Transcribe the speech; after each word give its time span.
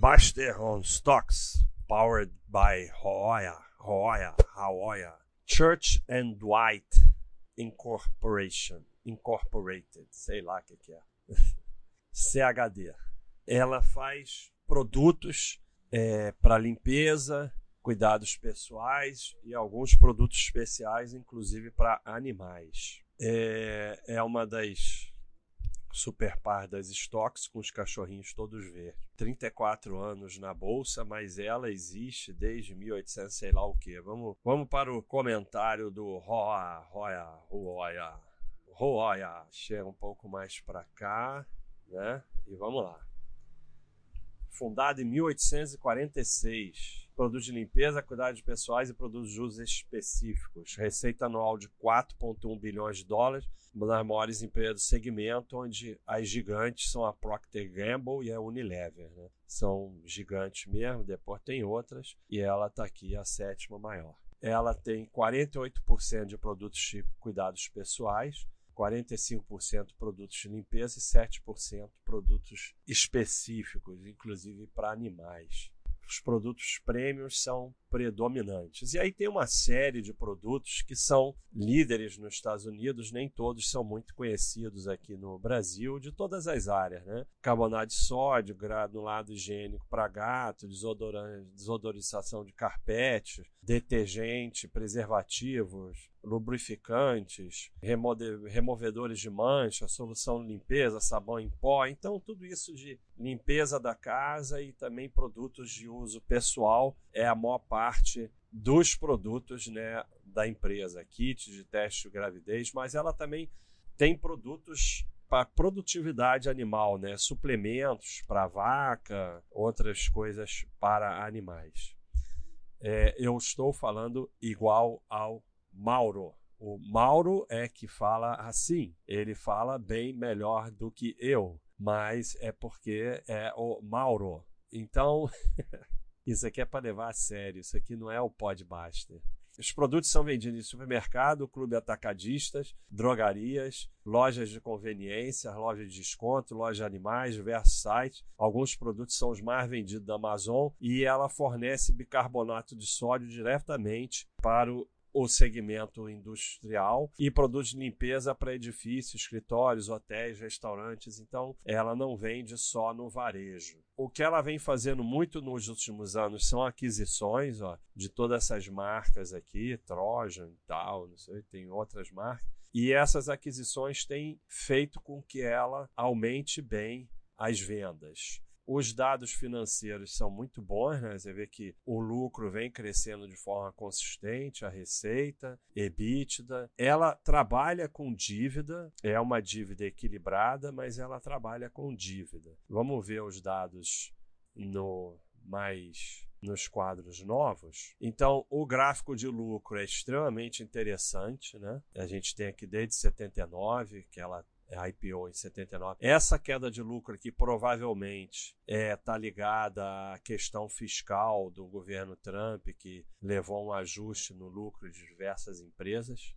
Buster 0.00 0.58
on 0.58 0.82
Stocks, 0.82 1.62
powered 1.86 2.30
by 2.50 2.88
Hoya, 3.02 3.58
Hoya, 3.80 4.34
Hoya, 4.56 5.12
Church 5.44 6.00
and 6.08 6.38
Dwight 6.38 6.98
Incorporation, 7.58 8.86
Incorporated, 9.04 10.06
sei 10.10 10.40
lá 10.40 10.58
o 10.58 10.62
que, 10.62 10.76
que 10.78 10.94
é. 10.94 11.00
CHD. 12.14 12.94
Ela 13.46 13.82
faz 13.82 14.50
produtos 14.66 15.60
é, 15.92 16.32
para 16.32 16.56
limpeza, 16.56 17.52
cuidados 17.82 18.38
pessoais 18.38 19.36
e 19.44 19.52
alguns 19.54 19.94
produtos 19.94 20.38
especiais, 20.38 21.12
inclusive 21.12 21.70
para 21.72 22.00
animais. 22.06 23.02
É, 23.20 24.02
é 24.08 24.22
uma 24.22 24.46
das 24.46 25.09
super 25.92 26.38
par 26.40 26.68
das 26.68 26.88
estoques 26.88 27.48
com 27.48 27.58
os 27.58 27.70
cachorrinhos 27.70 28.32
todos 28.32 28.64
verdes. 28.70 29.00
34 29.16 30.00
anos 30.00 30.38
na 30.38 30.54
bolsa, 30.54 31.04
mas 31.04 31.38
ela 31.38 31.70
existe 31.70 32.32
desde 32.32 32.74
1800, 32.74 33.34
sei 33.34 33.52
lá 33.52 33.64
o 33.64 33.76
que. 33.76 34.00
Vamos, 34.00 34.36
vamos 34.44 34.68
para 34.68 34.92
o 34.92 35.02
comentário 35.02 35.90
do 35.90 36.18
Roa, 36.18 36.78
Roya, 36.90 37.24
Roya, 37.48 38.20
Roya. 38.68 39.46
Chega 39.50 39.84
um 39.84 39.92
pouco 39.92 40.28
mais 40.28 40.60
para 40.60 40.84
cá, 40.94 41.44
né? 41.88 42.22
E 42.46 42.54
vamos 42.56 42.84
lá. 42.84 43.00
Fundado 44.50 45.00
em 45.00 45.04
1846 45.04 47.09
produtos 47.20 47.44
de 47.44 47.52
limpeza, 47.52 48.02
cuidados 48.02 48.40
pessoais 48.40 48.88
e 48.88 48.94
produtos 48.94 49.30
de 49.30 49.42
uso 49.42 49.62
específicos. 49.62 50.74
Receita 50.74 51.26
anual 51.26 51.58
de 51.58 51.68
4,1 51.68 52.58
bilhões 52.58 52.96
de 52.96 53.04
dólares, 53.04 53.46
uma 53.74 53.86
das 53.86 54.06
maiores 54.06 54.40
empresas 54.40 54.74
do 54.76 54.80
segmento, 54.80 55.58
onde 55.58 56.00
as 56.06 56.26
gigantes 56.26 56.90
são 56.90 57.04
a 57.04 57.12
Procter 57.12 57.70
Gamble 57.70 58.26
e 58.26 58.32
a 58.32 58.40
Unilever. 58.40 59.10
Né? 59.10 59.28
São 59.46 60.00
gigantes 60.02 60.64
mesmo, 60.64 61.04
depois 61.04 61.42
tem 61.42 61.62
outras, 61.62 62.16
e 62.30 62.40
ela 62.40 62.68
está 62.68 62.86
aqui 62.86 63.14
a 63.14 63.22
sétima 63.22 63.78
maior. 63.78 64.16
Ela 64.40 64.72
tem 64.72 65.04
48% 65.08 66.24
de 66.24 66.38
produtos 66.38 66.80
de 66.80 67.04
cuidados 67.18 67.68
pessoais, 67.68 68.48
45% 68.74 69.88
produtos 69.98 70.38
de 70.38 70.48
limpeza 70.48 70.98
e 70.98 71.02
7% 71.02 71.90
produtos 72.02 72.74
específicos, 72.88 74.06
inclusive 74.06 74.66
para 74.68 74.90
animais 74.90 75.70
os 76.10 76.20
produtos 76.20 76.80
prêmios 76.84 77.40
são 77.40 77.72
predominantes. 77.90 78.94
E 78.94 78.98
aí 78.98 79.12
tem 79.12 79.28
uma 79.28 79.46
série 79.46 80.00
de 80.00 80.14
produtos 80.14 80.82
que 80.82 80.94
são 80.94 81.34
líderes 81.52 82.16
nos 82.16 82.34
Estados 82.34 82.64
Unidos, 82.64 83.10
nem 83.10 83.28
todos 83.28 83.68
são 83.68 83.82
muito 83.82 84.14
conhecidos 84.14 84.86
aqui 84.86 85.16
no 85.16 85.38
Brasil, 85.38 85.98
de 85.98 86.12
todas 86.12 86.46
as 86.46 86.68
áreas, 86.68 87.04
né? 87.04 87.26
Carbonato 87.42 87.88
de 87.88 87.94
sódio, 87.94 88.54
granulado 88.54 89.32
higiênico 89.32 89.84
para 89.90 90.06
gato, 90.08 90.68
desodorização 90.68 92.44
de 92.44 92.52
carpete, 92.52 93.42
detergente, 93.62 94.68
preservativos, 94.68 96.08
lubrificantes, 96.22 97.70
removedores 98.46 99.18
de 99.18 99.30
mancha, 99.30 99.88
solução 99.88 100.42
de 100.42 100.52
limpeza, 100.52 101.00
sabão 101.00 101.40
em 101.40 101.48
pó. 101.48 101.86
Então, 101.86 102.20
tudo 102.20 102.44
isso 102.44 102.74
de 102.74 103.00
limpeza 103.18 103.80
da 103.80 103.94
casa 103.94 104.62
e 104.62 104.72
também 104.72 105.08
produtos 105.08 105.70
de 105.70 105.88
uso 105.88 106.20
pessoal 106.22 106.96
é 107.12 107.26
a 107.26 107.34
maior 107.34 107.58
parte 107.58 107.79
dos 108.52 108.94
produtos 108.94 109.66
né, 109.68 110.04
da 110.24 110.46
empresa, 110.46 111.04
kits 111.04 111.44
de 111.44 111.64
teste 111.64 112.04
de 112.04 112.10
gravidez, 112.10 112.72
mas 112.72 112.94
ela 112.94 113.12
também 113.12 113.50
tem 113.96 114.16
produtos 114.16 115.06
para 115.28 115.44
produtividade 115.44 116.50
animal, 116.50 116.98
né? 116.98 117.16
suplementos 117.16 118.22
para 118.26 118.48
vaca, 118.48 119.42
outras 119.48 120.08
coisas 120.08 120.66
para 120.80 121.24
animais. 121.24 121.96
É, 122.80 123.14
eu 123.16 123.36
estou 123.36 123.72
falando 123.72 124.28
igual 124.42 125.02
ao 125.08 125.44
Mauro. 125.72 126.34
O 126.58 126.78
Mauro 126.78 127.46
é 127.48 127.68
que 127.68 127.86
fala 127.86 128.34
assim. 128.34 128.94
Ele 129.06 129.34
fala 129.34 129.78
bem 129.78 130.12
melhor 130.12 130.70
do 130.70 130.90
que 130.90 131.14
eu, 131.18 131.60
mas 131.78 132.36
é 132.40 132.50
porque 132.50 133.22
é 133.28 133.52
o 133.54 133.80
Mauro. 133.82 134.44
Então, 134.72 135.30
isso 136.26 136.46
aqui 136.46 136.60
é 136.60 136.64
para 136.64 136.84
levar 136.84 137.08
a 137.08 137.12
sério. 137.12 137.60
Isso 137.60 137.76
aqui 137.76 137.96
não 137.96 138.10
é 138.10 138.20
o 138.20 138.30
Podbuster. 138.30 139.20
Os 139.58 139.72
produtos 139.72 140.10
são 140.10 140.24
vendidos 140.24 140.58
em 140.58 140.62
supermercado, 140.62 141.46
clube 141.46 141.76
atacadistas, 141.76 142.74
drogarias, 142.90 143.90
lojas 144.06 144.48
de 144.48 144.60
conveniência, 144.60 145.50
lojas 145.52 145.92
de 145.92 145.98
desconto, 145.98 146.54
lojas 146.54 146.78
de 146.78 146.84
animais, 146.84 147.34
diversos 147.34 147.82
sites. 147.82 148.24
Alguns 148.38 148.74
produtos 148.74 149.18
são 149.18 149.28
os 149.28 149.40
mais 149.40 149.68
vendidos 149.68 150.06
da 150.06 150.14
Amazon 150.14 150.70
e 150.80 151.04
ela 151.04 151.28
fornece 151.28 151.92
bicarbonato 151.92 152.74
de 152.74 152.86
sódio 152.86 153.28
diretamente 153.28 154.26
para 154.40 154.72
o 154.72 154.88
o 155.12 155.28
segmento 155.28 156.08
industrial 156.08 157.12
e 157.18 157.30
produtos 157.30 157.70
de 157.70 157.78
limpeza 157.78 158.34
para 158.34 158.54
edifícios, 158.54 159.22
escritórios, 159.22 159.88
hotéis, 159.88 160.40
restaurantes. 160.40 161.18
Então, 161.18 161.56
ela 161.64 161.94
não 161.94 162.16
vende 162.16 162.56
só 162.56 162.94
no 162.94 163.08
varejo. 163.08 163.78
O 163.96 164.08
que 164.08 164.22
ela 164.22 164.40
vem 164.40 164.58
fazendo 164.58 165.04
muito 165.04 165.42
nos 165.42 165.68
últimos 165.68 166.16
anos 166.16 166.48
são 166.48 166.62
aquisições 166.62 167.60
ó, 167.60 167.78
de 167.94 168.08
todas 168.08 168.44
essas 168.44 168.66
marcas 168.68 169.32
aqui, 169.32 169.76
Trojan 169.86 170.48
e 170.48 170.58
tal, 170.66 171.06
não 171.06 171.18
sei, 171.18 171.42
tem 171.50 171.68
outras 171.70 172.10
marcas. 172.10 172.48
E 172.72 172.92
essas 172.92 173.28
aquisições 173.28 174.04
têm 174.04 174.40
feito 174.48 175.00
com 175.00 175.22
que 175.22 175.42
ela 175.42 175.90
aumente 175.96 176.62
bem 176.62 177.08
as 177.36 177.60
vendas. 177.60 178.40
Os 178.66 178.92
dados 178.92 179.32
financeiros 179.32 180.16
são 180.16 180.30
muito 180.30 180.62
bons, 180.62 181.00
né? 181.00 181.18
Você 181.18 181.32
vê 181.32 181.46
que 181.46 181.74
o 181.84 182.00
lucro 182.00 182.50
vem 182.50 182.70
crescendo 182.70 183.28
de 183.28 183.36
forma 183.36 183.72
consistente, 183.72 184.64
a 184.64 184.68
receita, 184.68 185.58
EBITDA. 185.74 186.70
Ela 186.78 187.14
trabalha 187.16 187.88
com 187.88 188.14
dívida, 188.14 188.92
é 189.02 189.18
uma 189.18 189.40
dívida 189.40 189.84
equilibrada, 189.84 190.70
mas 190.70 190.98
ela 190.98 191.20
trabalha 191.20 191.68
com 191.68 191.94
dívida. 191.94 192.56
Vamos 192.68 193.06
ver 193.06 193.22
os 193.22 193.40
dados 193.40 194.12
no 194.54 195.18
mais 195.42 196.26
nos 196.40 196.66
quadros 196.66 197.22
novos. 197.22 197.94
Então, 198.00 198.46
o 198.48 198.64
gráfico 198.64 199.14
de 199.14 199.26
lucro 199.26 199.78
é 199.78 199.84
extremamente 199.84 200.62
interessante, 200.62 201.58
né? 201.58 201.82
A 201.94 202.06
gente 202.06 202.34
tem 202.34 202.46
aqui 202.46 202.66
desde 202.66 202.94
79, 202.94 204.06
que 204.10 204.20
ela 204.20 204.44
IPO 204.72 205.28
em 205.28 205.32
79. 205.32 205.98
Essa 206.00 206.38
queda 206.38 206.70
de 206.70 206.82
lucro 206.82 207.14
aqui 207.14 207.32
provavelmente 207.32 208.56
está 208.66 208.76
é, 208.76 208.96
tá 208.96 209.18
ligada 209.18 209.84
à 210.12 210.18
questão 210.18 210.68
fiscal 210.68 211.50
do 211.50 211.66
governo 211.66 212.16
Trump, 212.16 212.68
que 212.78 213.04
levou 213.20 213.66
um 213.66 213.72
ajuste 213.72 214.34
no 214.34 214.48
lucro 214.48 214.90
de 214.90 215.06
diversas 215.06 215.60
empresas, 215.60 216.34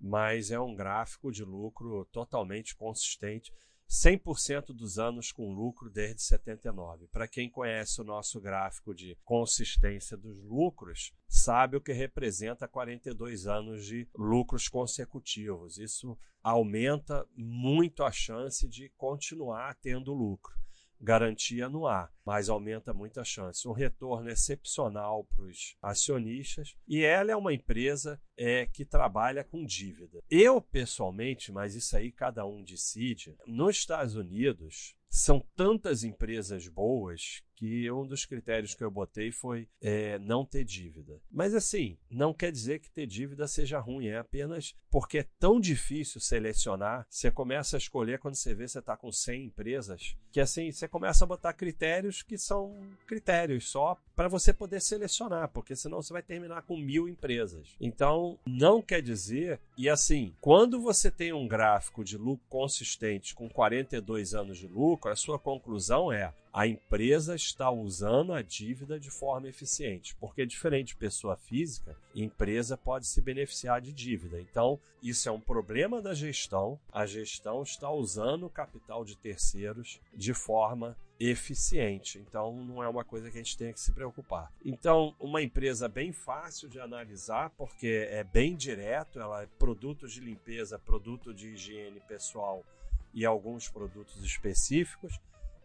mas 0.00 0.50
é 0.50 0.58
um 0.58 0.74
gráfico 0.74 1.30
de 1.30 1.44
lucro 1.44 2.04
totalmente 2.06 2.74
consistente 2.74 3.52
100% 3.88 4.66
dos 4.74 4.98
anos 4.98 5.30
com 5.30 5.52
lucro 5.52 5.90
desde 5.90 6.22
79. 6.22 7.06
Para 7.08 7.28
quem 7.28 7.50
conhece 7.50 8.00
o 8.00 8.04
nosso 8.04 8.40
gráfico 8.40 8.94
de 8.94 9.16
consistência 9.24 10.16
dos 10.16 10.42
lucros, 10.42 11.12
sabe 11.28 11.76
o 11.76 11.80
que 11.80 11.92
representa 11.92 12.66
42 12.66 13.46
anos 13.46 13.84
de 13.84 14.08
lucros 14.14 14.68
consecutivos. 14.68 15.78
Isso 15.78 16.18
aumenta 16.42 17.26
muito 17.36 18.02
a 18.02 18.10
chance 18.10 18.68
de 18.68 18.90
continuar 18.96 19.74
tendo 19.76 20.12
lucro 20.12 20.63
garantia 21.04 21.68
no 21.68 21.86
ar, 21.86 22.12
mas 22.24 22.48
aumenta 22.48 22.94
muito 22.94 23.20
a 23.20 23.24
chance. 23.24 23.68
Um 23.68 23.72
retorno 23.72 24.30
excepcional 24.30 25.24
para 25.24 25.44
os 25.44 25.76
acionistas 25.82 26.74
e 26.88 27.04
ela 27.04 27.30
é 27.30 27.36
uma 27.36 27.52
empresa 27.52 28.20
é, 28.36 28.66
que 28.66 28.84
trabalha 28.84 29.44
com 29.44 29.64
dívida. 29.64 30.20
Eu, 30.30 30.60
pessoalmente, 30.60 31.52
mas 31.52 31.74
isso 31.74 31.96
aí 31.96 32.10
cada 32.10 32.46
um 32.46 32.64
decide, 32.64 33.36
nos 33.46 33.76
Estados 33.76 34.16
Unidos 34.16 34.96
são 35.08 35.44
tantas 35.54 36.02
empresas 36.02 36.66
boas 36.66 37.44
que 37.64 37.90
um 37.90 38.06
dos 38.06 38.26
critérios 38.26 38.74
que 38.74 38.84
eu 38.84 38.90
botei 38.90 39.32
foi 39.32 39.66
é, 39.80 40.18
não 40.18 40.44
ter 40.44 40.64
dívida. 40.64 41.18
Mas 41.30 41.54
assim, 41.54 41.96
não 42.10 42.34
quer 42.34 42.52
dizer 42.52 42.78
que 42.78 42.90
ter 42.90 43.06
dívida 43.06 43.48
seja 43.48 43.78
ruim, 43.78 44.08
é 44.08 44.18
apenas 44.18 44.74
porque 44.90 45.18
é 45.18 45.26
tão 45.38 45.58
difícil 45.58 46.20
selecionar. 46.20 47.06
Você 47.08 47.30
começa 47.30 47.76
a 47.76 47.78
escolher 47.78 48.18
quando 48.18 48.34
você 48.34 48.54
vê 48.54 48.68
você 48.68 48.80
está 48.80 48.96
com 48.96 49.10
100 49.10 49.46
empresas, 49.46 50.16
que 50.30 50.40
assim 50.40 50.70
você 50.70 50.86
começa 50.86 51.24
a 51.24 51.26
botar 51.26 51.54
critérios 51.54 52.22
que 52.22 52.36
são 52.36 52.78
critérios 53.06 53.70
só 53.70 53.98
para 54.14 54.28
você 54.28 54.52
poder 54.52 54.80
selecionar, 54.80 55.48
porque 55.48 55.74
senão 55.74 56.02
você 56.02 56.12
vai 56.12 56.22
terminar 56.22 56.62
com 56.62 56.76
mil 56.76 57.08
empresas. 57.08 57.74
Então, 57.80 58.38
não 58.46 58.82
quer 58.82 59.00
dizer, 59.00 59.58
e 59.76 59.88
assim, 59.88 60.34
quando 60.40 60.80
você 60.80 61.10
tem 61.10 61.32
um 61.32 61.48
gráfico 61.48 62.04
de 62.04 62.16
lucro 62.16 62.44
consistente 62.48 63.34
com 63.34 63.48
42 63.48 64.34
anos 64.34 64.58
de 64.58 64.68
lucro, 64.68 65.10
a 65.10 65.16
sua 65.16 65.38
conclusão 65.38 66.12
é 66.12 66.32
a 66.54 66.68
empresa 66.68 67.34
está 67.34 67.68
usando 67.68 68.32
a 68.32 68.40
dívida 68.40 69.00
de 69.00 69.10
forma 69.10 69.48
eficiente, 69.48 70.14
porque 70.20 70.46
diferente 70.46 70.88
de 70.88 70.96
pessoa 70.96 71.36
física, 71.36 71.96
empresa 72.14 72.76
pode 72.76 73.08
se 73.08 73.20
beneficiar 73.20 73.80
de 73.80 73.92
dívida. 73.92 74.40
Então, 74.40 74.78
isso 75.02 75.28
é 75.28 75.32
um 75.32 75.40
problema 75.40 76.00
da 76.00 76.14
gestão. 76.14 76.78
A 76.92 77.06
gestão 77.06 77.64
está 77.64 77.90
usando 77.90 78.46
o 78.46 78.50
capital 78.50 79.04
de 79.04 79.16
terceiros 79.16 80.00
de 80.14 80.32
forma 80.32 80.96
eficiente. 81.18 82.20
Então, 82.20 82.64
não 82.64 82.80
é 82.80 82.88
uma 82.88 83.04
coisa 83.04 83.32
que 83.32 83.36
a 83.36 83.42
gente 83.42 83.58
tem 83.58 83.72
que 83.72 83.80
se 83.80 83.90
preocupar. 83.90 84.52
Então, 84.64 85.12
uma 85.18 85.42
empresa 85.42 85.88
bem 85.88 86.12
fácil 86.12 86.68
de 86.68 86.78
analisar, 86.78 87.50
porque 87.50 88.06
é 88.08 88.22
bem 88.22 88.54
direto, 88.54 89.18
ela 89.18 89.42
é 89.42 89.48
produtos 89.58 90.12
de 90.12 90.20
limpeza, 90.20 90.78
produto 90.78 91.34
de 91.34 91.48
higiene 91.48 91.98
pessoal 92.06 92.64
e 93.12 93.24
alguns 93.24 93.68
produtos 93.68 94.24
específicos, 94.24 95.18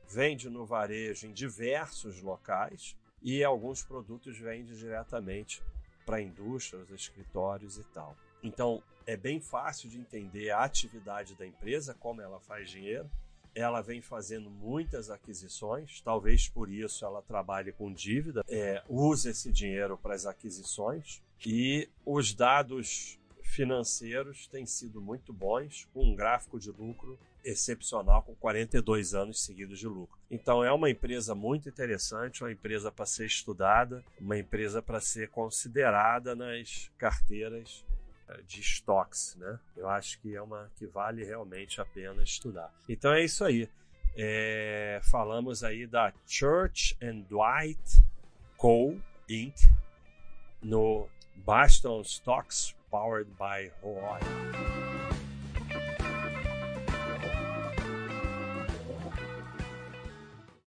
vende 0.10 0.50
no 0.50 0.66
varejo 0.66 1.28
em 1.28 1.32
diversos 1.32 2.22
locais 2.22 2.96
e 3.22 3.44
alguns 3.44 3.84
produtos 3.84 4.38
vende 4.38 4.78
diretamente 4.78 5.62
para 6.06 6.22
indústrias, 6.22 6.90
escritórios 6.90 7.78
e 7.78 7.84
tal. 7.86 8.16
Então, 8.42 8.82
é 9.06 9.16
bem 9.16 9.40
fácil 9.40 9.90
de 9.90 10.00
entender 10.00 10.50
a 10.50 10.64
atividade 10.64 11.36
da 11.36 11.46
empresa, 11.46 11.94
como 11.94 12.22
ela 12.22 12.40
faz 12.40 12.70
dinheiro 12.70 13.10
ela 13.56 13.82
vem 13.82 14.02
fazendo 14.02 14.50
muitas 14.50 15.10
aquisições, 15.10 16.02
talvez 16.02 16.48
por 16.48 16.70
isso 16.70 17.06
ela 17.06 17.22
trabalhe 17.22 17.72
com 17.72 17.92
dívida, 17.92 18.44
é, 18.48 18.82
usa 18.88 19.32
esse 19.32 19.52
dinheiro 19.52 19.98
para 19.98 20.16
as 20.16 20.26
aquisições 20.26 21.22
e 21.46 21.90
os 22.06 22.34
dados 22.34 23.19
financeiros 23.50 24.48
têm 24.48 24.66
sido 24.66 25.02
muito 25.02 25.34
bons, 25.34 25.88
com 25.94 26.04
um 26.04 26.16
gráfico 26.16 26.60
de 26.60 26.72
lucro 26.72 27.20
excepcional, 27.44 28.22
com 28.24 28.36
42 28.36 29.14
anos 29.14 29.44
seguidos 29.44 29.80
de 29.80 29.88
lucro. 29.88 30.18
Então 30.30 30.64
é 30.64 30.72
uma 30.72 30.90
empresa 30.90 31.34
muito 31.34 31.70
interessante, 31.70 32.44
uma 32.44 32.52
empresa 32.52 32.92
para 32.92 33.06
ser 33.06 33.26
estudada, 33.26 34.04
uma 34.20 34.38
empresa 34.38 34.82
para 34.82 35.00
ser 35.00 35.30
considerada 35.30 36.36
nas 36.36 36.92
carteiras 36.98 37.86
de 38.46 38.62
estoques, 38.62 39.36
né? 39.38 39.60
Eu 39.76 39.90
acho 39.90 40.20
que 40.22 40.36
é 40.36 40.42
uma 40.42 40.70
que 40.76 40.86
vale 40.86 41.24
realmente 41.24 41.82
a 41.82 41.86
pena 41.86 42.22
estudar. 42.22 42.72
Então 42.88 43.12
é 43.14 43.24
isso 43.24 43.44
aí. 43.44 43.70
É, 44.16 45.00
falamos 45.10 45.64
aí 45.64 45.88
da 45.88 46.14
Church 46.28 46.96
and 47.02 47.22
Dwight 47.30 48.04
Co. 48.58 48.96
Inc. 49.28 49.56
no 50.62 51.08
Boston 51.46 52.04
Stocks 52.04 52.74
Powered 52.92 53.38
by 53.38 53.70
Hawaii. 53.82 54.79